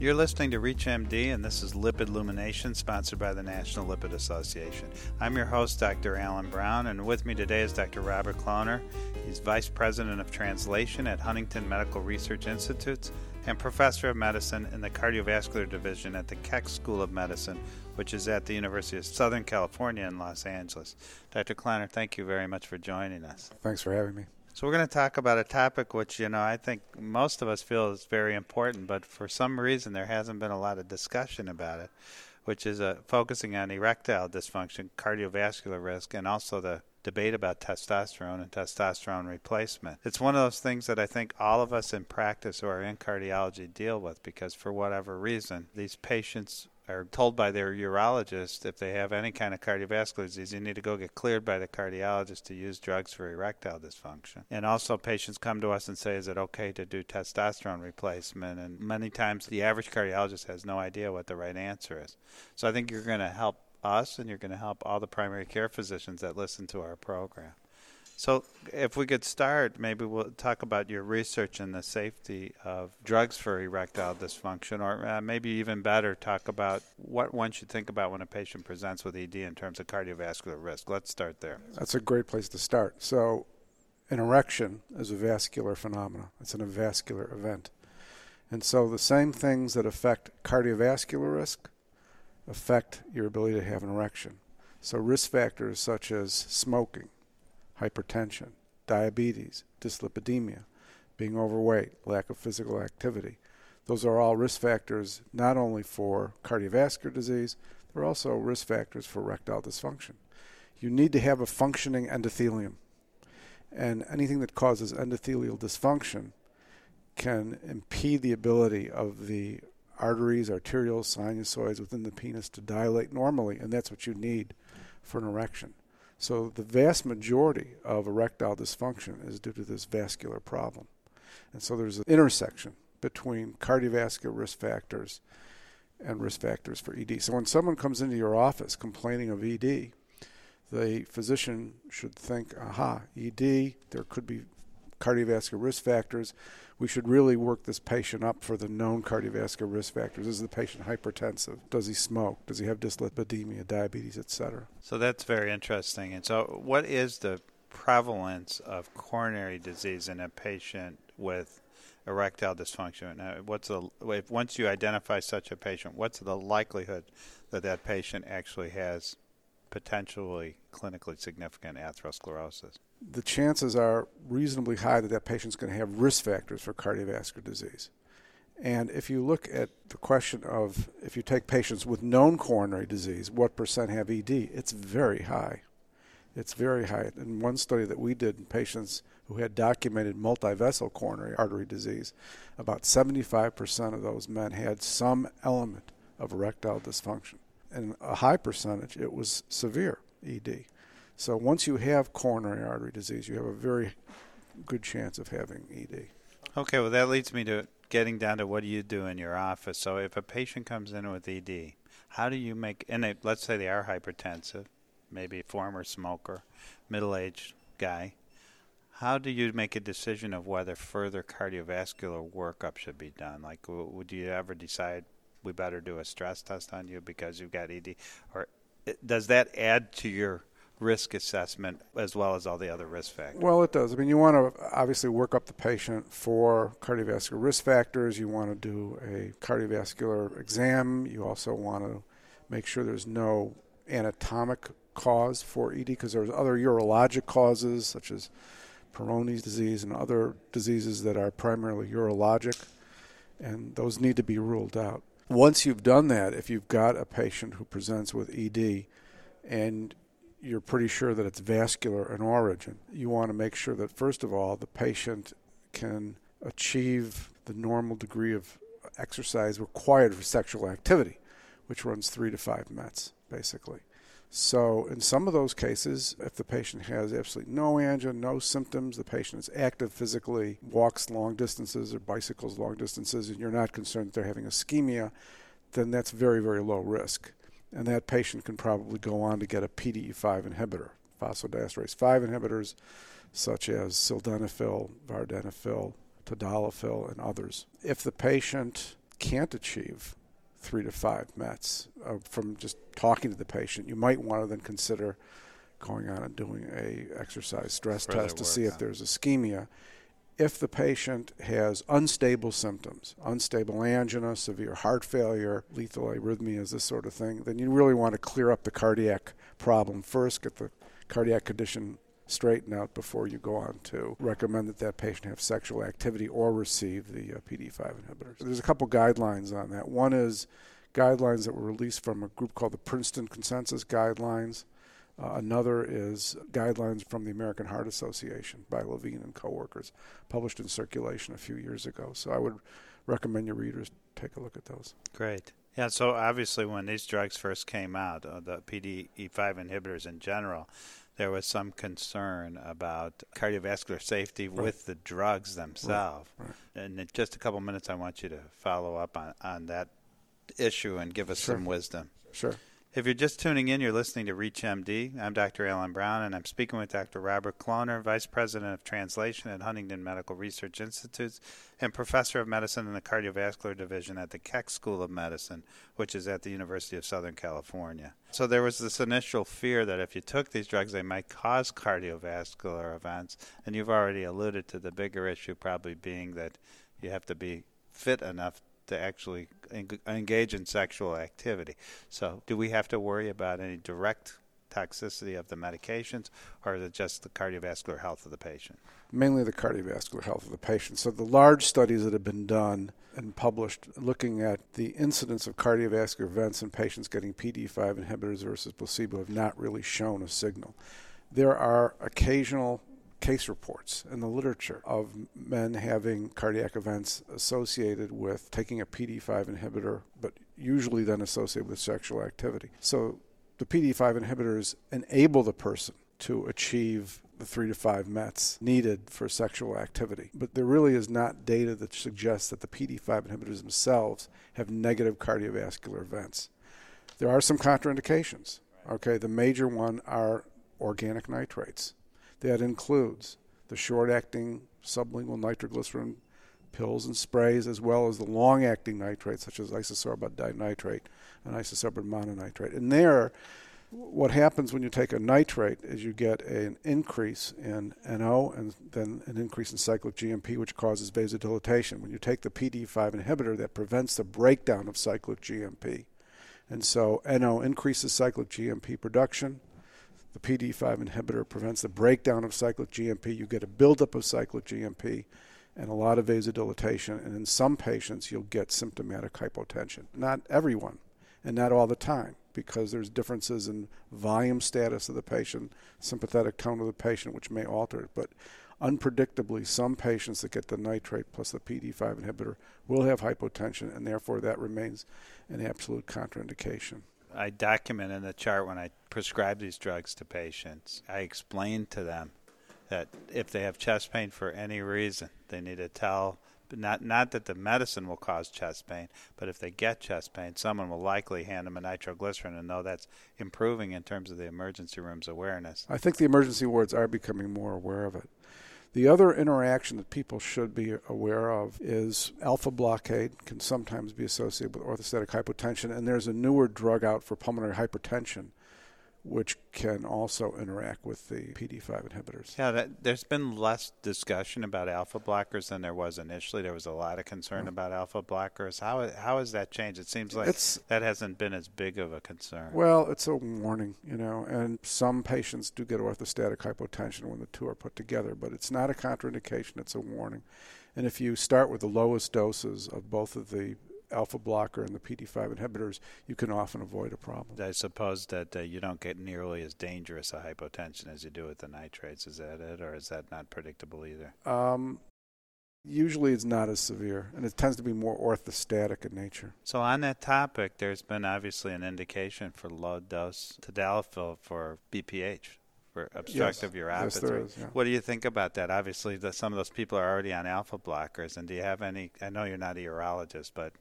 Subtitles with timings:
[0.00, 4.90] You're listening to ReachMD, and this is Lipid Illumination, sponsored by the National Lipid Association.
[5.20, 6.16] I'm your host, Dr.
[6.16, 8.00] Alan Brown, and with me today is Dr.
[8.00, 8.80] Robert Kloner.
[9.24, 13.12] He's Vice President of Translation at Huntington Medical Research Institutes
[13.46, 17.60] and Professor of Medicine in the Cardiovascular Division at the Keck School of Medicine,
[17.94, 20.96] which is at the University of Southern California in Los Angeles.
[21.30, 21.54] Dr.
[21.54, 23.52] Kloner, thank you very much for joining us.
[23.62, 24.24] Thanks for having me.
[24.54, 27.48] So we're going to talk about a topic which you know I think most of
[27.48, 30.86] us feel is very important, but for some reason there hasn't been a lot of
[30.86, 31.90] discussion about it,
[32.44, 38.40] which is uh, focusing on erectile dysfunction, cardiovascular risk, and also the debate about testosterone
[38.40, 39.98] and testosterone replacement.
[40.04, 42.96] It's one of those things that I think all of us in practice or in
[42.96, 48.78] cardiology deal with because for whatever reason these patients are told by their urologist if
[48.78, 51.68] they have any kind of cardiovascular disease, you need to go get cleared by the
[51.68, 54.44] cardiologist to use drugs for erectile dysfunction.
[54.50, 58.60] And also, patients come to us and say, Is it okay to do testosterone replacement?
[58.60, 62.16] And many times, the average cardiologist has no idea what the right answer is.
[62.54, 65.06] So, I think you're going to help us and you're going to help all the
[65.06, 67.52] primary care physicians that listen to our program.
[68.16, 72.92] So, if we could start, maybe we'll talk about your research and the safety of
[73.02, 77.90] drugs for erectile dysfunction, or uh, maybe even better, talk about what one should think
[77.90, 80.88] about when a patient presents with ED in terms of cardiovascular risk.
[80.88, 81.58] Let's start there.
[81.74, 83.02] That's a great place to start.
[83.02, 83.46] So,
[84.10, 87.70] an erection is a vascular phenomenon, it's an avascular event.
[88.48, 91.68] And so, the same things that affect cardiovascular risk
[92.46, 94.38] affect your ability to have an erection.
[94.80, 97.08] So, risk factors such as smoking
[97.80, 98.50] hypertension,
[98.86, 100.64] diabetes, dyslipidemia,
[101.16, 103.38] being overweight, lack of physical activity.
[103.86, 107.56] Those are all risk factors not only for cardiovascular disease,
[107.92, 110.14] they're also risk factors for erectile dysfunction.
[110.80, 112.74] You need to have a functioning endothelium.
[113.70, 116.32] And anything that causes endothelial dysfunction
[117.16, 119.60] can impede the ability of the
[119.98, 124.54] arteries, arterioles, sinusoids within the penis to dilate normally, and that's what you need
[125.02, 125.74] for an erection.
[126.18, 130.86] So the vast majority of erectile dysfunction is due to this vascular problem.
[131.52, 135.20] And so there's an intersection between cardiovascular risk factors
[136.04, 137.22] and risk factors for ED.
[137.22, 139.92] So when someone comes into your office complaining of ED,
[140.72, 144.42] the physician should think, aha, ED, there could be
[145.04, 146.32] cardiovascular risk factors.
[146.78, 150.26] We should really work this patient up for the known cardiovascular risk factors.
[150.26, 151.58] Is the patient hypertensive?
[151.70, 152.44] Does he smoke?
[152.46, 154.66] Does he have dyslipidemia, diabetes, etc.?
[154.80, 156.12] So that's very interesting.
[156.12, 161.60] And so, what is the prevalence of coronary disease in a patient with
[162.06, 163.16] erectile dysfunction?
[163.16, 167.04] Now, what's the if once you identify such a patient, what's the likelihood
[167.50, 169.16] that that patient actually has
[169.70, 172.78] potentially clinically significant atherosclerosis?
[173.10, 177.44] The chances are reasonably high that that patient's going to have risk factors for cardiovascular
[177.44, 177.90] disease.
[178.60, 182.86] And if you look at the question of if you take patients with known coronary
[182.86, 184.30] disease, what percent have ED?
[184.30, 185.62] It's very high.
[186.36, 187.10] It's very high.
[187.16, 192.12] In one study that we did in patients who had documented multivessel coronary artery disease,
[192.58, 197.36] about 75% of those men had some element of erectile dysfunction
[197.74, 200.64] and a high percentage, it was severe ED.
[201.16, 203.92] So once you have coronary artery disease, you have a very
[204.66, 206.08] good chance of having ED.
[206.56, 209.36] Okay, well, that leads me to getting down to what do you do in your
[209.36, 209.78] office.
[209.78, 211.72] So if a patient comes in with ED,
[212.08, 214.66] how do you make, and they, let's say they are hypertensive,
[215.10, 216.42] maybe former smoker,
[216.88, 218.14] middle aged guy,
[218.98, 223.42] how do you make a decision of whether further cardiovascular workup should be done?
[223.42, 225.04] Like, would you ever decide
[225.42, 227.96] we better do a stress test on you because you've got ED?
[228.32, 228.46] Or
[228.86, 230.44] eh, does that add to your
[230.80, 233.40] risk assessment as well as all the other risk factors?
[233.40, 233.92] Well, it does.
[233.92, 238.18] I mean, you want to obviously work up the patient for cardiovascular risk factors.
[238.18, 241.06] You want to do a cardiovascular exam.
[241.06, 242.02] You also want to
[242.48, 243.54] make sure there's no
[243.88, 248.30] anatomic cause for ED because there's other urologic causes such as
[248.94, 252.64] Peyronie's disease and other diseases that are primarily urologic,
[253.40, 257.04] and those need to be ruled out once you've done that, if you've got a
[257.04, 258.86] patient who presents with ED
[259.42, 259.94] and
[260.44, 264.22] you're pretty sure that it's vascular in origin, you want to make sure that, first
[264.22, 265.32] of all, the patient
[265.72, 268.58] can achieve the normal degree of
[268.98, 271.18] exercise required for sexual activity,
[271.66, 273.80] which runs three to five METs, basically.
[274.28, 278.96] So, in some of those cases, if the patient has absolutely no angina, no symptoms,
[278.96, 283.72] the patient is active physically, walks long distances or bicycles long distances, and you're not
[283.72, 285.12] concerned that they're having ischemia,
[285.72, 287.32] then that's very, very low risk.
[287.74, 290.90] And that patient can probably go on to get a PDE5 inhibitor,
[291.20, 292.74] phosphodiesterase 5 inhibitors,
[293.32, 295.92] such as sildenafil, vardenafil,
[296.24, 297.66] tadalafil, and others.
[297.82, 300.14] If the patient can't achieve
[300.58, 304.46] three to five METs uh, from just talking to the patient, you might want to
[304.46, 305.16] then consider
[305.78, 309.68] going on and doing a exercise stress test to work see if there's ischemia.
[310.36, 317.06] If the patient has unstable symptoms, unstable angina, severe heart failure, lethal arrhythmias, this sort
[317.06, 320.70] of thing, then you really want to clear up the cardiac problem first, get the
[321.06, 325.84] cardiac condition straightened out before you go on to recommend that that patient have sexual
[325.84, 328.38] activity or receive the uh, PD5 inhibitors.
[328.38, 329.88] There's a couple guidelines on that.
[329.88, 330.46] One is
[330.94, 334.64] guidelines that were released from a group called the Princeton Consensus Guidelines.
[335.22, 339.92] Uh, another is guidelines from the American Heart Association by Levine and coworkers,
[340.28, 342.10] published in circulation a few years ago.
[342.14, 342.56] So I would
[343.06, 344.94] recommend your readers take a look at those.
[345.12, 345.52] Great.
[345.76, 350.68] Yeah, so obviously when these drugs first came out, uh, the PDE5 inhibitors in general,
[351.16, 354.62] there was some concern about cardiovascular safety Right.
[354.64, 356.30] with the drugs themselves.
[356.38, 356.48] right.
[356.48, 356.84] Right.
[356.84, 359.88] And in just a couple minutes, I want you to follow up on, on that
[360.58, 361.54] issue and give us Sure.
[361.54, 362.10] some wisdom.
[362.32, 362.54] Sure.
[362.94, 365.20] If you're just tuning in, you're listening to ReachMD.
[365.20, 365.66] I'm Dr.
[365.66, 367.20] Alan Brown, and I'm speaking with Dr.
[367.20, 371.40] Robert Kloner, Vice President of Translation at Huntington Medical Research Institute
[371.80, 375.64] and Professor of Medicine in the Cardiovascular Division at the Keck School of Medicine,
[375.96, 378.14] which is at the University of Southern California.
[378.30, 381.72] So there was this initial fear that if you took these drugs, they might cause
[381.72, 383.36] cardiovascular events,
[383.66, 386.58] and you've already alluded to the bigger issue probably being that
[387.02, 391.74] you have to be fit enough to actually en- engage in sexual activity.
[392.08, 394.38] So, do we have to worry about any direct
[394.70, 396.30] toxicity of the medications,
[396.64, 398.78] or is it just the cardiovascular health of the patient?
[399.14, 400.98] mainly the cardiovascular health of the patient.
[400.98, 405.56] So the large studies that have been done and published looking at the incidence of
[405.56, 410.74] cardiovascular events in patients getting PD5 inhibitors versus placebo have not really shown a signal.
[411.30, 412.80] There are occasional
[413.24, 419.46] case reports in the literature of men having cardiac events associated with taking a PD5
[419.46, 422.68] inhibitor, but usually then associated with sexual activity.
[422.80, 423.18] So
[423.56, 429.26] the PD5 inhibitors enable the person to achieve the three to five METs needed for
[429.26, 430.28] sexual activity.
[430.34, 435.18] But there really is not data that suggests that the PD5 inhibitors themselves have negative
[435.18, 436.50] cardiovascular events.
[437.16, 438.60] There are some contraindications.
[438.90, 440.44] Okay, the major one are
[440.78, 441.94] organic nitrates.
[442.44, 443.38] That includes
[443.68, 446.16] the short-acting sublingual nitroglycerin
[446.72, 451.08] pills and sprays, as well as the long-acting nitrates such as isosorbide dinitrate
[451.42, 452.76] and isosorbide mononitrate.
[452.76, 453.32] And there,
[453.90, 458.74] what happens when you take a nitrate is you get an increase in NO and
[458.92, 462.00] then an increase in cyclic GMP, which causes vasodilatation.
[462.00, 466.04] When you take the PD5 inhibitor, that prevents the breakdown of cyclic GMP.
[466.68, 469.60] And so NO increases cyclic GMP production.
[470.34, 473.36] The PD5 inhibitor prevents the breakdown of cyclic GMP.
[473.36, 475.24] You get a buildup of cyclic GMP
[475.76, 477.24] and a lot of vasodilatation.
[477.24, 480.04] And in some patients, you'll get symptomatic hypotension.
[480.14, 480.98] Not everyone,
[481.44, 486.56] and not all the time, because there's differences in volume status of the patient, sympathetic
[486.56, 488.10] tone of the patient, which may alter it.
[488.16, 488.30] But
[488.82, 492.56] unpredictably, some patients that get the nitrate plus the PD5 inhibitor
[492.88, 495.06] will have hypotension, and therefore that remains
[495.48, 497.02] an absolute contraindication.
[497.36, 501.00] I document in the chart when I prescribe these drugs to patients.
[501.08, 502.32] I explain to them
[502.88, 506.40] that if they have chest pain for any reason, they need to tell
[506.74, 510.56] not not that the medicine will cause chest pain, but if they get chest pain,
[510.56, 513.06] someone will likely hand them a nitroglycerin and know that's
[513.38, 515.86] improving in terms of the emergency room's awareness.
[515.88, 518.28] I think the emergency wards are becoming more aware of it.
[518.94, 524.24] The other interaction that people should be aware of is alpha blockade can sometimes be
[524.24, 528.46] associated with orthostatic hypotension, and there's a newer drug out for pulmonary hypertension,
[529.24, 532.56] which can also interact with the PD5 inhibitors.
[532.58, 536.62] Yeah, that, there's been less discussion about alpha blockers than there was initially.
[536.62, 538.80] There was a lot of concern about alpha blockers.
[538.80, 539.98] How how has that changed?
[539.98, 542.70] It seems like It's that hasn't been as big of a concern.
[542.74, 547.46] well, it's a warning, you know, and some patients do get orthostatic hypotension when the
[547.46, 550.42] two are put together, but it's not a contraindication, it's a warning.
[550.96, 553.74] And if you start with the lowest doses of both of the
[554.10, 557.56] alpha blocker and the PD5 inhibitors, you can often avoid a problem.
[557.60, 561.46] I suppose that uh, you don't get nearly as dangerous a hypotension as you do
[561.46, 562.26] with the nitrates.
[562.26, 564.34] Is that it, or is that not predictable either?
[564.44, 564.98] Um,
[565.84, 569.54] usually it's not as severe, and it tends to be more orthostatic in nature.
[569.64, 575.58] So on that topic, there's been obviously an indication for low dose tadalafil for BPH
[575.94, 577.02] for obstructive uropathy.
[577.04, 577.56] Yes, there is.
[577.58, 577.66] Yeah.
[577.72, 578.70] What do you think about that?
[578.70, 581.82] Obviously, the, some of those people are already on alpha blockers, and do you have
[581.82, 582.10] any?
[582.20, 583.72] I know you're not a urologist, but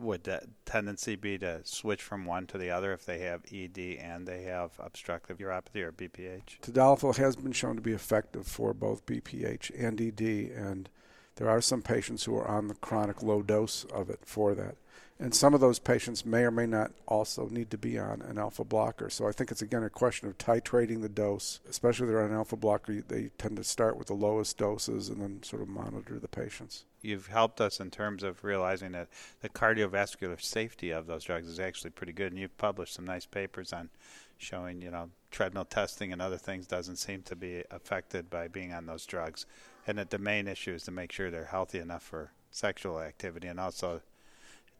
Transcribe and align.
would 0.00 0.24
that 0.24 0.44
tendency 0.64 1.14
be 1.14 1.38
to 1.38 1.60
switch 1.64 2.02
from 2.02 2.24
one 2.24 2.46
to 2.46 2.58
the 2.58 2.70
other 2.70 2.92
if 2.92 3.04
they 3.04 3.18
have 3.20 3.42
ED 3.52 3.78
and 4.00 4.26
they 4.26 4.42
have 4.42 4.72
obstructive 4.78 5.38
uropathy 5.38 5.82
or 5.82 5.92
BPH? 5.92 6.60
Tadalafil 6.62 7.16
has 7.16 7.36
been 7.36 7.52
shown 7.52 7.76
to 7.76 7.82
be 7.82 7.92
effective 7.92 8.46
for 8.46 8.72
both 8.72 9.06
BPH 9.06 9.70
and 9.78 10.00
ED, 10.00 10.20
and 10.56 10.88
There 11.40 11.48
are 11.48 11.62
some 11.62 11.80
patients 11.80 12.24
who 12.24 12.36
are 12.36 12.46
on 12.46 12.68
the 12.68 12.74
chronic 12.74 13.22
low 13.22 13.40
dose 13.40 13.84
of 13.84 14.10
it 14.10 14.20
for 14.26 14.54
that. 14.54 14.76
And 15.18 15.34
some 15.34 15.54
of 15.54 15.60
those 15.60 15.78
patients 15.78 16.26
may 16.26 16.42
or 16.42 16.50
may 16.50 16.66
not 16.66 16.92
also 17.08 17.48
need 17.48 17.70
to 17.70 17.78
be 17.78 17.98
on 17.98 18.20
an 18.20 18.36
alpha 18.36 18.62
blocker. 18.62 19.08
So 19.08 19.26
I 19.26 19.32
think 19.32 19.50
it's 19.50 19.62
again 19.62 19.82
a 19.82 19.88
question 19.88 20.28
of 20.28 20.36
titrating 20.36 21.00
the 21.00 21.08
dose, 21.08 21.60
especially 21.66 22.04
if 22.04 22.10
they're 22.10 22.22
on 22.22 22.32
an 22.32 22.36
alpha 22.36 22.56
blocker. 22.56 23.00
They 23.00 23.30
tend 23.38 23.56
to 23.56 23.64
start 23.64 23.96
with 23.96 24.08
the 24.08 24.14
lowest 24.14 24.58
doses 24.58 25.08
and 25.08 25.22
then 25.22 25.42
sort 25.42 25.62
of 25.62 25.68
monitor 25.68 26.18
the 26.18 26.28
patients. 26.28 26.84
You've 27.00 27.28
helped 27.28 27.62
us 27.62 27.80
in 27.80 27.90
terms 27.90 28.22
of 28.22 28.44
realizing 28.44 28.92
that 28.92 29.08
the 29.40 29.48
cardiovascular 29.48 30.38
safety 30.42 30.90
of 30.90 31.06
those 31.06 31.24
drugs 31.24 31.48
is 31.48 31.58
actually 31.58 31.90
pretty 31.90 32.12
good. 32.12 32.32
And 32.32 32.38
you've 32.38 32.58
published 32.58 32.92
some 32.92 33.06
nice 33.06 33.24
papers 33.24 33.72
on 33.72 33.88
showing, 34.36 34.82
you 34.82 34.90
know, 34.90 35.08
treadmill 35.30 35.64
testing 35.64 36.12
and 36.12 36.20
other 36.20 36.36
things 36.36 36.66
doesn't 36.66 36.96
seem 36.96 37.22
to 37.22 37.36
be 37.36 37.62
affected 37.70 38.28
by 38.28 38.48
being 38.48 38.74
on 38.74 38.84
those 38.84 39.06
drugs. 39.06 39.46
And 39.86 39.98
that 39.98 40.10
the 40.10 40.18
main 40.18 40.46
issue 40.46 40.72
is 40.72 40.84
to 40.84 40.90
make 40.90 41.12
sure 41.12 41.30
they're 41.30 41.46
healthy 41.46 41.78
enough 41.78 42.02
for 42.02 42.32
sexual 42.50 43.00
activity 43.00 43.48
and 43.48 43.60
also 43.60 44.02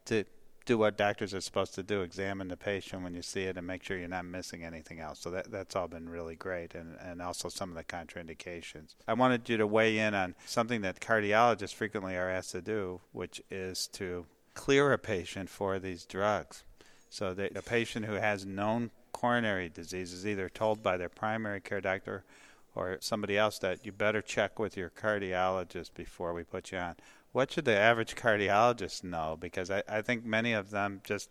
to 0.05 0.25
do 0.65 0.77
what 0.77 0.97
doctors 0.97 1.33
are 1.33 1.41
supposed 1.41 1.73
to 1.75 1.83
do 1.83 2.01
examine 2.01 2.47
the 2.47 2.57
patient 2.57 3.03
when 3.03 3.13
you 3.13 3.21
see 3.21 3.43
it 3.43 3.57
and 3.57 3.65
make 3.65 3.83
sure 3.83 3.97
you're 3.97 4.07
not 4.07 4.25
missing 4.25 4.63
anything 4.63 4.99
else. 4.99 5.19
So 5.19 5.31
that 5.31 5.51
that's 5.51 5.75
all 5.75 5.87
been 5.87 6.07
really 6.07 6.35
great 6.35 6.75
and 6.75 6.97
and 7.01 7.21
also 7.21 7.49
some 7.49 7.69
of 7.69 7.75
the 7.75 7.83
contraindications. 7.83 8.95
I 9.07 9.13
wanted 9.13 9.49
you 9.49 9.57
to 9.57 9.67
weigh 9.67 9.97
in 9.97 10.13
on 10.13 10.35
something 10.45 10.81
that 10.81 10.99
cardiologists 10.99 11.73
frequently 11.73 12.15
are 12.15 12.29
asked 12.29 12.51
to 12.51 12.61
do 12.61 13.01
which 13.11 13.41
is 13.49 13.87
to 13.93 14.25
clear 14.53 14.93
a 14.93 14.97
patient 14.97 15.49
for 15.49 15.79
these 15.79 16.05
drugs. 16.05 16.63
So 17.09 17.33
that 17.33 17.57
a 17.57 17.61
patient 17.61 18.05
who 18.05 18.13
has 18.13 18.45
known 18.45 18.91
coronary 19.11 19.69
disease 19.69 20.13
is 20.13 20.25
either 20.25 20.47
told 20.47 20.81
by 20.81 20.97
their 20.97 21.09
primary 21.09 21.59
care 21.59 21.81
doctor 21.81 22.23
or 22.75 22.97
somebody 23.01 23.37
else 23.37 23.59
that 23.59 23.85
you 23.85 23.91
better 23.91 24.21
check 24.21 24.59
with 24.59 24.77
your 24.77 24.89
cardiologist 24.89 25.93
before 25.93 26.33
we 26.33 26.43
put 26.43 26.71
you 26.71 26.77
on 26.77 26.95
what 27.31 27.51
should 27.51 27.65
the 27.65 27.77
average 27.77 28.15
cardiologist 28.15 29.03
know? 29.03 29.37
Because 29.39 29.71
I, 29.71 29.83
I 29.87 30.01
think 30.01 30.25
many 30.25 30.53
of 30.53 30.69
them 30.69 31.01
just 31.03 31.29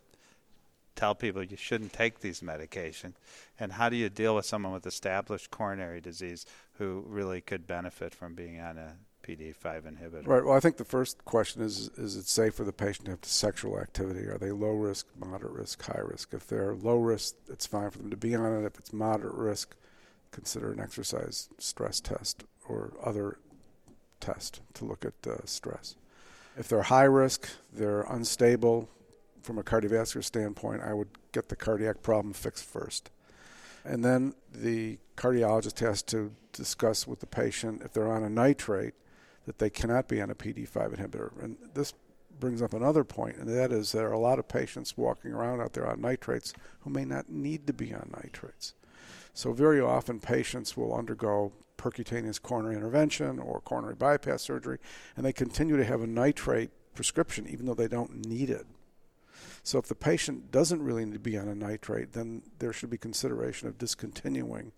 tell 0.96 1.14
people 1.14 1.42
you 1.42 1.56
shouldn't 1.56 1.92
take 1.92 2.20
these 2.20 2.40
medications. 2.40 3.14
And 3.58 3.72
how 3.72 3.88
do 3.88 3.96
you 3.96 4.08
deal 4.08 4.34
with 4.34 4.46
someone 4.46 4.72
with 4.72 4.86
established 4.86 5.50
coronary 5.50 6.00
disease 6.00 6.46
who 6.74 7.04
really 7.06 7.40
could 7.40 7.66
benefit 7.66 8.14
from 8.14 8.34
being 8.34 8.60
on 8.60 8.78
a 8.78 8.96
PDE5 9.26 9.82
inhibitor? 9.82 10.26
Right. 10.26 10.44
Well, 10.44 10.56
I 10.56 10.60
think 10.60 10.78
the 10.78 10.84
first 10.84 11.24
question 11.24 11.62
is 11.62 11.90
is 11.96 12.16
it 12.16 12.26
safe 12.26 12.54
for 12.54 12.64
the 12.64 12.72
patient 12.72 13.06
to 13.06 13.12
have 13.12 13.24
sexual 13.24 13.78
activity? 13.78 14.26
Are 14.26 14.38
they 14.38 14.52
low 14.52 14.72
risk, 14.72 15.06
moderate 15.18 15.52
risk, 15.52 15.82
high 15.82 16.00
risk? 16.00 16.32
If 16.32 16.46
they're 16.46 16.74
low 16.74 16.98
risk, 16.98 17.36
it's 17.48 17.66
fine 17.66 17.90
for 17.90 17.98
them 17.98 18.10
to 18.10 18.16
be 18.16 18.34
on 18.34 18.52
it. 18.52 18.66
If 18.66 18.78
it's 18.78 18.92
moderate 18.92 19.34
risk, 19.34 19.76
consider 20.30 20.72
an 20.72 20.80
exercise 20.80 21.48
stress 21.58 22.00
test 22.00 22.44
or 22.68 22.92
other 23.02 23.38
test 24.20 24.60
to 24.74 24.84
look 24.84 25.04
at 25.04 25.14
uh, 25.26 25.44
stress. 25.44 25.96
If 26.56 26.68
they're 26.68 26.82
high 26.82 27.04
risk, 27.04 27.48
they're 27.72 28.02
unstable 28.02 28.88
from 29.42 29.58
a 29.58 29.62
cardiovascular 29.62 30.24
standpoint, 30.24 30.82
I 30.82 30.94
would 30.94 31.08
get 31.32 31.48
the 31.48 31.56
cardiac 31.56 32.02
problem 32.02 32.32
fixed 32.34 32.64
first. 32.64 33.10
And 33.84 34.04
then 34.04 34.34
the 34.52 34.98
cardiologist 35.16 35.78
has 35.80 36.02
to 36.04 36.32
discuss 36.52 37.06
with 37.06 37.20
the 37.20 37.26
patient 37.26 37.82
if 37.82 37.92
they're 37.92 38.12
on 38.12 38.22
a 38.22 38.28
nitrate 38.28 38.94
that 39.46 39.58
they 39.58 39.70
cannot 39.70 40.08
be 40.08 40.20
on 40.20 40.30
a 40.30 40.34
PD5 40.34 40.96
inhibitor. 40.96 41.42
And 41.42 41.56
this 41.74 41.94
brings 42.38 42.62
up 42.62 42.74
another 42.74 43.04
point, 43.04 43.36
and 43.36 43.48
that 43.48 43.72
is 43.72 43.92
there 43.92 44.08
are 44.08 44.12
a 44.12 44.18
lot 44.18 44.38
of 44.38 44.48
patients 44.48 44.96
walking 44.96 45.32
around 45.32 45.60
out 45.60 45.72
there 45.72 45.86
on 45.86 46.00
nitrates 46.00 46.52
who 46.80 46.90
may 46.90 47.04
not 47.04 47.30
need 47.30 47.66
to 47.66 47.72
be 47.72 47.94
on 47.94 48.10
nitrates. 48.12 48.74
So, 49.32 49.52
very 49.52 49.80
often, 49.80 50.20
patients 50.20 50.76
will 50.76 50.94
undergo 50.94 51.52
percutaneous 51.78 52.40
coronary 52.40 52.76
intervention 52.76 53.38
or 53.38 53.60
coronary 53.60 53.94
bypass 53.94 54.42
surgery, 54.42 54.78
and 55.16 55.24
they 55.24 55.32
continue 55.32 55.76
to 55.76 55.84
have 55.84 56.02
a 56.02 56.06
nitrate 56.06 56.70
prescription 56.94 57.46
even 57.48 57.66
though 57.66 57.74
they 57.74 57.88
don't 57.88 58.26
need 58.26 58.50
it. 58.50 58.66
So 59.62 59.78
if 59.78 59.86
the 59.86 59.94
patient 59.94 60.50
doesn't 60.50 60.82
really 60.82 61.04
need 61.04 61.14
to 61.14 61.18
be 61.18 61.38
on 61.38 61.48
a 61.48 61.54
nitrate, 61.54 62.12
then 62.12 62.42
there 62.58 62.72
should 62.72 62.90
be 62.90 62.98
consideration 62.98 63.68
of 63.68 63.78
discontinuing 63.78 64.72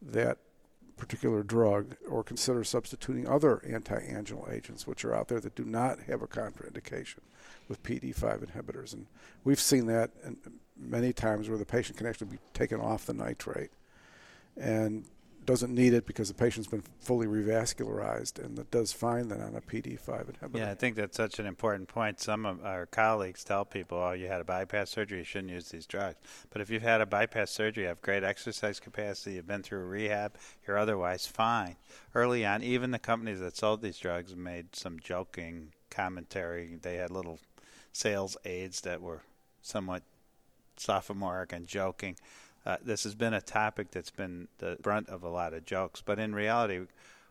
that 0.00 0.38
particular 0.96 1.42
drug 1.42 1.96
or 2.08 2.22
consider 2.22 2.64
substituting 2.64 3.28
other 3.28 3.62
anti-anginal 3.66 4.48
agents 4.50 4.86
which 4.86 5.04
are 5.04 5.14
out 5.14 5.28
there 5.28 5.40
that 5.40 5.54
do 5.54 5.64
not 5.64 6.00
have 6.00 6.22
a 6.22 6.26
contraindication 6.26 7.18
with 7.68 7.82
PD5 7.82 8.50
inhibitors. 8.50 8.92
And 8.92 9.06
we've 9.42 9.60
seen 9.60 9.86
that 9.86 10.10
many 10.76 11.12
times 11.12 11.48
where 11.48 11.58
the 11.58 11.66
patient 11.66 11.98
can 11.98 12.06
actually 12.06 12.28
be 12.28 12.38
taken 12.52 12.80
off 12.80 13.06
the 13.06 13.14
nitrate 13.14 13.70
and 14.56 15.04
doesn't 15.46 15.74
need 15.74 15.92
it 15.92 16.06
because 16.06 16.28
the 16.28 16.34
patient's 16.34 16.68
been 16.68 16.82
fully 17.00 17.26
revascularized 17.26 18.42
and 18.42 18.56
that 18.56 18.70
does 18.70 18.92
fine 18.92 19.28
then 19.28 19.40
on 19.40 19.54
a 19.54 19.60
PD5 19.60 19.98
inhibitor. 20.06 20.58
Yeah, 20.58 20.70
I 20.70 20.74
think 20.74 20.96
that's 20.96 21.16
such 21.16 21.38
an 21.38 21.46
important 21.46 21.88
point. 21.88 22.20
Some 22.20 22.46
of 22.46 22.64
our 22.64 22.86
colleagues 22.86 23.44
tell 23.44 23.64
people, 23.64 23.98
oh, 23.98 24.12
you 24.12 24.28
had 24.28 24.40
a 24.40 24.44
bypass 24.44 24.90
surgery, 24.90 25.18
you 25.18 25.24
shouldn't 25.24 25.52
use 25.52 25.68
these 25.68 25.86
drugs. 25.86 26.18
But 26.50 26.60
if 26.60 26.70
you've 26.70 26.82
had 26.82 27.00
a 27.00 27.06
bypass 27.06 27.50
surgery, 27.50 27.84
you 27.84 27.88
have 27.88 28.02
great 28.02 28.24
exercise 28.24 28.80
capacity, 28.80 29.36
you've 29.36 29.46
been 29.46 29.62
through 29.62 29.84
rehab, 29.84 30.34
you're 30.66 30.78
otherwise 30.78 31.26
fine. 31.26 31.76
Early 32.14 32.44
on, 32.44 32.62
even 32.62 32.90
the 32.90 32.98
companies 32.98 33.40
that 33.40 33.56
sold 33.56 33.82
these 33.82 33.98
drugs 33.98 34.34
made 34.34 34.74
some 34.74 34.98
joking 35.00 35.72
commentary. 35.90 36.78
They 36.80 36.96
had 36.96 37.10
little 37.10 37.38
sales 37.92 38.36
aids 38.44 38.80
that 38.82 39.00
were 39.00 39.22
somewhat 39.62 40.02
sophomoric 40.76 41.52
and 41.52 41.66
joking 41.66 42.16
uh, 42.66 42.76
this 42.82 43.04
has 43.04 43.14
been 43.14 43.34
a 43.34 43.40
topic 43.40 43.90
that's 43.90 44.10
been 44.10 44.48
the 44.58 44.76
brunt 44.80 45.08
of 45.08 45.22
a 45.22 45.28
lot 45.28 45.52
of 45.52 45.64
jokes. 45.64 46.02
But 46.04 46.18
in 46.18 46.34
reality, 46.34 46.86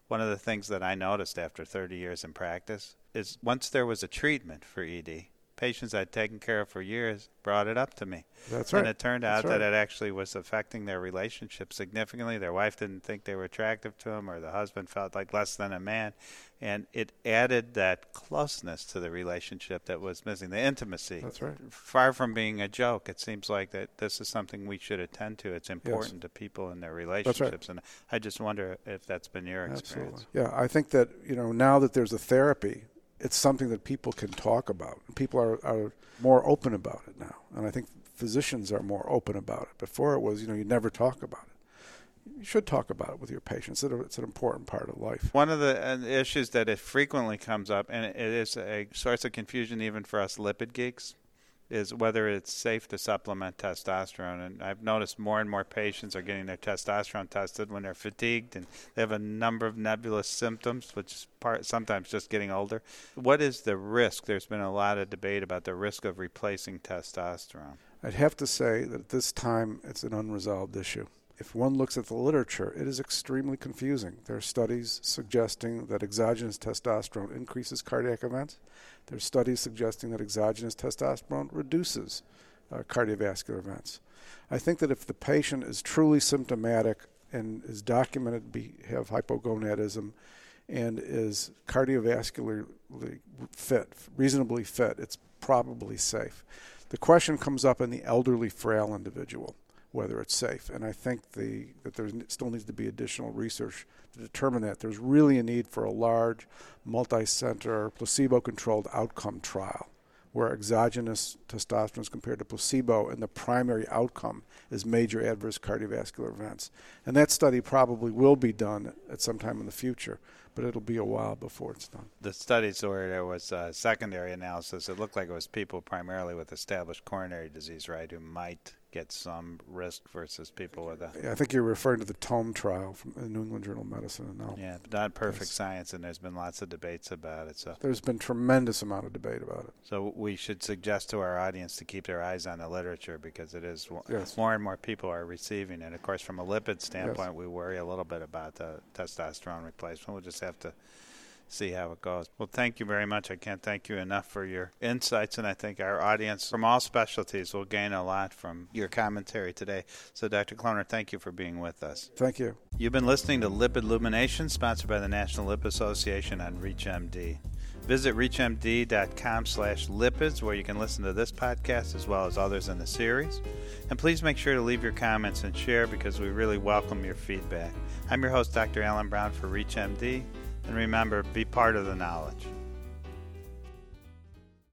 one 0.08 0.22
of 0.22 0.30
the 0.30 0.38
things 0.38 0.68
that 0.68 0.84
I 0.84 0.96
noticed 0.96 1.40
after 1.40 1.66
30 1.66 1.96
years 1.96 2.24
in 2.24 2.34
practice 2.34 2.96
is 3.14 3.38
once 3.44 3.70
there 3.70 3.86
was 3.86 4.04
a 4.04 4.08
treatment 4.08 4.64
for 4.64 4.84
ED, 4.84 5.26
patients 5.64 5.94
I'd 5.94 6.12
taken 6.12 6.40
care 6.40 6.60
of 6.60 6.68
for 6.68 6.82
years 6.82 7.30
brought 7.42 7.68
it 7.68 7.78
up 7.78 7.94
to 7.94 8.06
me. 8.06 8.26
That's 8.52 8.74
right. 8.74 8.80
And 8.80 8.90
it 8.90 9.00
turned 9.00 9.24
out 9.24 9.46
right. 9.46 9.52
that 9.52 9.62
it 9.62 9.74
actually 9.74 10.12
was 10.12 10.36
affecting 10.36 10.84
their 10.84 11.00
relationship 11.00 11.72
significantly. 11.72 12.38
Their 12.38 12.52
wife 12.52 12.76
didn't 12.76 13.04
think 13.04 13.24
they 13.24 13.36
were 13.36 13.46
attractive 13.46 13.98
to 14.00 14.10
him, 14.10 14.30
or 14.30 14.42
the 14.42 14.52
husband 14.52 14.90
felt 14.90 15.16
like 15.16 15.32
less 15.32 15.56
than 15.56 15.72
a 15.72 15.80
man. 15.80 16.12
And 16.60 16.86
it 16.92 17.14
added 17.24 17.76
that 17.76 18.12
closeness 18.12 18.84
to 18.88 19.00
the 19.00 19.10
relationship 19.10 19.86
that 19.86 20.02
was 20.02 20.26
missing, 20.26 20.50
the 20.50 20.60
intimacy. 20.60 21.22
That's 21.22 21.42
right. 21.42 21.56
Far 21.70 22.12
from 22.12 22.34
being 22.34 22.60
a 22.60 22.68
joke, 22.68 23.08
it 23.08 23.22
seems 23.22 23.50
like 23.50 23.72
that 23.72 24.00
this 24.00 24.20
is 24.20 24.28
something 24.28 24.68
we 24.68 24.78
should 24.78 25.00
attend 25.00 25.38
to. 25.40 25.54
It's 25.54 25.70
important 25.70 26.16
yes. 26.16 26.22
to 26.24 26.30
people 26.30 26.72
in 26.72 26.82
their 26.82 26.94
relationships. 26.94 27.70
Right. 27.70 27.78
And 27.78 27.82
I 28.12 28.20
just 28.20 28.42
wonder 28.42 28.78
if 28.86 29.06
that's 29.06 29.30
been 29.30 29.48
your 29.48 29.64
experience. 29.66 30.26
Absolutely. 30.28 30.42
Yeah, 30.42 30.52
I 30.54 30.68
think 30.68 30.90
that, 30.90 31.08
you 31.26 31.38
know, 31.38 31.54
now 31.54 31.80
that 31.80 31.94
there's 31.94 32.12
a 32.12 32.20
therapy 32.20 32.84
it's 33.24 33.38
something 33.38 33.70
that 33.70 33.86
people 33.86 34.12
can 34.12 34.30
talk 34.30 34.70
about. 34.70 35.00
People 35.16 35.40
are, 35.40 35.66
are 35.66 35.94
more 36.22 36.46
open 36.46 36.74
about 36.74 37.02
it 37.08 37.18
now. 37.18 37.36
And 37.56 37.66
I 37.66 37.72
think 37.72 37.88
physicians 38.16 38.72
are 38.72 38.84
more 38.84 39.06
open 39.10 39.38
about 39.38 39.64
it. 39.64 39.78
Before 39.78 40.14
it 40.14 40.20
was, 40.20 40.42
you 40.42 40.48
know, 40.48 40.54
you 40.54 40.66
never 40.66 40.90
talk 40.90 41.24
about 41.24 41.46
it. 41.48 42.38
You 42.38 42.44
should 42.44 42.66
talk 42.66 42.90
about 42.90 43.12
it 43.12 43.20
with 43.22 43.32
your 43.32 43.40
patients. 43.40 43.82
It's 43.82 44.18
an 44.18 44.24
important 44.26 44.68
part 44.68 44.90
of 44.90 44.98
life. 44.98 45.34
One 45.34 45.50
of 45.50 45.60
the 45.60 45.86
uh, 45.86 45.98
issues 46.06 46.50
that 46.50 46.68
it 46.68 46.80
frequently 46.80 47.38
comes 47.38 47.72
up, 47.72 47.88
and 47.90 48.06
it 48.06 48.18
is 48.18 48.58
a 48.58 48.88
source 48.94 49.24
of 49.24 49.32
confusion 49.32 49.82
even 49.82 50.04
for 50.04 50.20
us 50.20 50.38
lipid 50.38 50.74
geeks, 50.74 51.16
is 51.70 51.94
whether 51.94 52.28
it's 52.28 52.52
safe 52.52 52.88
to 52.90 52.98
supplement 52.98 53.58
testosterone. 53.58 54.46
And 54.46 54.62
I've 54.62 54.84
noticed 54.84 55.18
more 55.18 55.40
and 55.40 55.50
more 55.50 55.64
patients 55.64 56.16
are 56.16 56.22
getting 56.22 56.46
their 56.46 56.58
testosterone 56.58 57.30
tested 57.30 57.72
when 57.72 57.84
they're 57.84 57.94
fatigued 57.94 58.56
and 58.56 58.68
they 58.94 59.02
have 59.02 59.12
a 59.12 59.20
number 59.20 59.66
of 59.66 59.78
nebulous 59.78 60.28
symptoms, 60.28 60.92
which 60.94 61.14
is 61.14 61.28
part 61.40 61.66
sometimes 61.66 62.10
just 62.10 62.30
getting 62.30 62.52
older. 62.52 62.82
What 63.16 63.42
is 63.42 63.62
the 63.62 63.78
risk? 63.78 64.26
There's 64.26 64.46
been 64.46 64.60
a 64.60 64.74
lot 64.74 64.98
of 64.98 65.10
debate 65.10 65.44
about 65.44 65.64
the 65.64 65.76
risk 65.76 66.06
of 66.06 66.20
replacing 66.20 66.80
testosterone. 66.80 67.78
I'd 68.04 68.14
have 68.16 68.36
to 68.38 68.48
say 68.48 68.84
that 68.84 69.00
at 69.00 69.10
this 69.10 69.32
time 69.32 69.80
it's 69.84 70.04
an 70.04 70.14
unresolved 70.14 70.76
issue. 70.76 71.08
If 71.44 71.54
one 71.54 71.78
looks 71.78 71.98
at 71.98 72.06
the 72.06 72.14
literature, 72.14 72.74
it 72.74 72.88
is 72.88 73.02
extremely 73.02 73.58
confusing. 73.58 74.16
There 74.24 74.38
are 74.38 74.42
studies 74.42 75.02
suggesting 75.04 75.88
that 75.88 76.02
exogenous 76.02 76.58
testosterone 76.58 77.36
increases 77.36 77.82
cardiac 77.82 78.24
events. 78.24 78.60
There 79.08 79.18
are 79.18 79.20
studies 79.20 79.60
suggesting 79.60 80.12
that 80.12 80.22
exogenous 80.22 80.74
testosterone 80.74 81.50
reduces 81.52 82.24
uh, 82.72 82.84
cardiovascular 82.84 83.60
events. 83.60 84.00
I 84.50 84.58
think 84.58 84.80
that 84.80 84.90
if 84.90 85.06
the 85.06 85.14
patient 85.14 85.66
is 85.66 85.82
truly 85.82 86.22
symptomatic 86.22 87.00
and 87.34 87.62
is 87.66 87.82
documented 87.82 88.54
to 88.54 88.72
have 88.88 89.10
hypogonadism 89.10 90.14
and 90.70 90.98
is 90.98 91.52
cardiovascularly 91.68 93.20
fit, 93.52 93.92
reasonably 94.16 94.64
fit, 94.64 94.98
it's 94.98 95.18
probably 95.42 95.98
safe. 95.98 96.46
The 96.88 96.98
question 96.98 97.38
comes 97.38 97.66
up 97.66 97.82
in 97.82 97.90
the 97.90 98.06
elderly, 98.06 98.48
frail 98.48 98.96
individual 98.96 99.58
whether 99.94 100.20
it's 100.20 100.36
safe. 100.36 100.70
And 100.70 100.84
I 100.84 100.92
think 100.92 101.32
the 101.32 101.68
that 101.84 101.94
there 101.94 102.10
still 102.28 102.50
needs 102.50 102.66
to 102.66 102.74
be 102.74 102.88
additional 102.88 103.32
research 103.32 103.88
to 104.12 104.20
determine 104.20 104.62
that. 104.64 104.80
There's 104.80 104.98
really 104.98 105.40
a 105.40 105.44
need 105.44 105.68
for 105.68 105.86
a 105.86 105.92
large, 105.92 106.48
multi-center, 106.84 107.90
placebo-controlled 107.92 108.88
outcome 108.92 109.40
trial 109.40 109.88
where 110.34 110.52
exogenous 110.52 111.38
testosterone 111.48 112.02
is 112.02 112.10
compared 112.10 112.40
to 112.40 112.46
placebo, 112.46 113.08
and 113.08 113.22
the 113.22 113.28
primary 113.28 113.88
outcome 113.90 114.42
is 114.72 114.84
major 114.84 115.22
adverse 115.22 115.60
cardiovascular 115.60 116.34
events. 116.34 116.72
And 117.06 117.16
that 117.16 117.30
study 117.30 117.62
probably 117.62 118.10
will 118.10 118.36
be 118.36 118.52
done 118.52 118.94
at 119.12 119.22
some 119.22 119.38
time 119.38 119.60
in 119.60 119.68
the 119.68 119.72
future, 119.72 120.20
but 120.56 120.66
it'll 120.66 120.82
be 120.82 120.98
a 120.98 121.06
while 121.06 121.36
before 121.36 121.74
it's 121.74 121.88
done. 121.88 122.08
The 122.20 122.34
studies 122.34 122.82
where 122.82 123.08
there 123.10 123.26
was 123.26 123.52
a 123.52 123.72
secondary 123.74 124.32
analysis, 124.32 124.90
it 124.90 124.98
looked 124.98 125.16
like 125.16 125.30
it 125.30 125.34
was 125.34 125.46
people 125.46 125.82
primarily 125.82 126.34
with 126.34 126.52
established 126.52 127.06
coronary 127.06 127.50
disease, 127.50 127.88
right, 127.88 128.10
who 128.10 128.20
might 128.20 128.74
get 128.94 129.12
some 129.12 129.60
risk 129.68 130.08
versus 130.10 130.52
people 130.52 130.86
with 130.86 131.02
a. 131.02 131.12
Yeah, 131.22 131.32
I 131.32 131.36
think 131.36 131.52
you're 131.52 131.64
referring 131.64 132.00
to 132.02 132.06
the 132.06 132.14
TOM 132.14 132.54
trial 132.54 132.94
from 132.94 133.14
the 133.18 133.28
New 133.28 133.42
England 133.42 133.66
Journal 133.66 133.82
of 133.82 133.90
Medicine. 133.90 134.36
No, 134.38 134.56
yeah, 134.58 134.78
not 134.92 135.16
perfect 135.16 135.50
science, 135.50 135.94
and 135.94 136.04
there's 136.04 136.20
been 136.20 136.36
lots 136.36 136.62
of 136.62 136.70
debates 136.70 137.12
about 137.12 137.48
it. 137.48 137.58
So 137.58 137.76
there's 137.80 138.02
been 138.02 138.20
tremendous 138.20 138.84
amount 138.84 139.08
of 139.08 139.14
debate 139.14 139.42
about 139.42 139.66
it. 139.66 139.74
So 139.84 140.14
we 140.16 140.36
should 140.36 140.62
suggest 140.62 141.10
to 141.10 141.20
our 141.20 141.40
audience 141.40 141.76
to 141.78 141.86
keep 141.86 142.06
their 142.06 142.22
eyes 142.22 142.46
on 142.46 142.60
the 142.60 142.70
literature 142.70 143.18
because 143.18 143.56
it 143.56 143.64
is 143.64 143.90
yes. 144.08 144.38
more 144.38 144.54
and 144.54 144.64
more 144.64 144.78
people 144.78 145.10
are 145.10 145.26
receiving 145.26 145.82
it. 145.82 145.92
Of 145.94 146.04
course, 146.04 146.22
from 146.22 146.38
a 146.38 146.46
lipid 146.46 146.80
standpoint, 146.80 147.30
yes. 147.30 147.38
we 147.38 147.48
worry 147.48 147.78
a 147.78 147.86
little 147.86 148.06
bit 148.06 148.22
about 148.22 148.56
the 148.56 148.80
testosterone 148.94 149.66
replacement. 149.66 150.14
We'll 150.14 150.22
just 150.22 150.42
have 150.42 150.60
to 150.60 150.72
see 151.54 151.72
how 151.72 151.92
it 151.92 152.02
goes. 152.02 152.28
Well, 152.38 152.50
thank 152.52 152.80
you 152.80 152.86
very 152.86 153.06
much. 153.06 153.32
I 153.32 153.36
can't 153.36 153.62
thank 153.62 153.90
you 153.90 153.98
enough 153.98 154.28
for 154.28 154.46
your 154.46 154.72
insights, 154.82 155.38
and 155.38 155.48
I 155.48 155.54
think 155.54 155.80
our 155.80 156.02
audience 156.02 156.50
from 156.50 156.64
all 156.64 156.80
specialties 156.80 157.54
will 157.54 157.66
gain 157.66 157.94
a 157.94 158.04
lot 158.04 158.34
from 158.34 158.70
your 158.74 158.88
commentary 158.88 159.54
today. 159.54 159.86
So, 160.14 160.28
Dr. 160.28 160.56
Kloner, 160.56 160.88
thank 160.88 161.12
you 161.14 161.20
for 161.20 161.32
being 161.32 161.60
with 161.60 161.84
us. 161.84 162.10
Thank 162.16 162.40
you. 162.40 162.58
You've 162.78 162.94
been 162.94 163.06
listening 163.06 163.42
to 163.42 163.50
Lipid 163.50 163.84
Illumination, 163.84 164.50
sponsored 164.50 164.90
by 164.90 165.00
the 165.00 165.08
National 165.08 165.48
Lipid 165.48 165.66
Association 165.66 166.42
on 166.42 166.56
ReachMD. 166.58 167.38
Visit 167.88 168.16
reachmd.com 168.16 169.46
slash 169.46 169.88
lipids 169.88 170.42
where 170.42 170.56
you 170.56 170.64
can 170.64 170.80
listen 170.80 171.04
to 171.04 171.12
this 171.12 171.34
podcast 171.34 171.96
as 171.96 172.08
well 172.08 172.26
as 172.26 172.38
others 172.38 172.70
in 172.70 172.80
the 172.80 172.88
series. 172.88 173.42
And 173.90 174.00
please 174.00 174.24
make 174.24 174.38
sure 174.38 174.54
to 174.54 174.62
leave 174.62 174.82
your 174.82 174.94
comments 174.94 175.44
and 175.44 175.56
share 175.56 175.86
because 175.86 176.22
we 176.22 176.30
really 176.30 176.58
welcome 176.58 177.04
your 177.04 177.16
feedback. 177.16 177.74
I'm 178.10 178.22
your 178.22 178.32
host, 178.32 178.54
Dr. 178.54 178.84
Alan 178.84 179.10
Brown 179.10 179.32
for 179.32 179.50
ReachMD. 179.50 180.24
And 180.66 180.76
remember, 180.76 181.24
be 181.24 181.46
part 181.46 181.76
of 181.76 181.86
the 181.86 181.96
knowledge. 181.96 182.48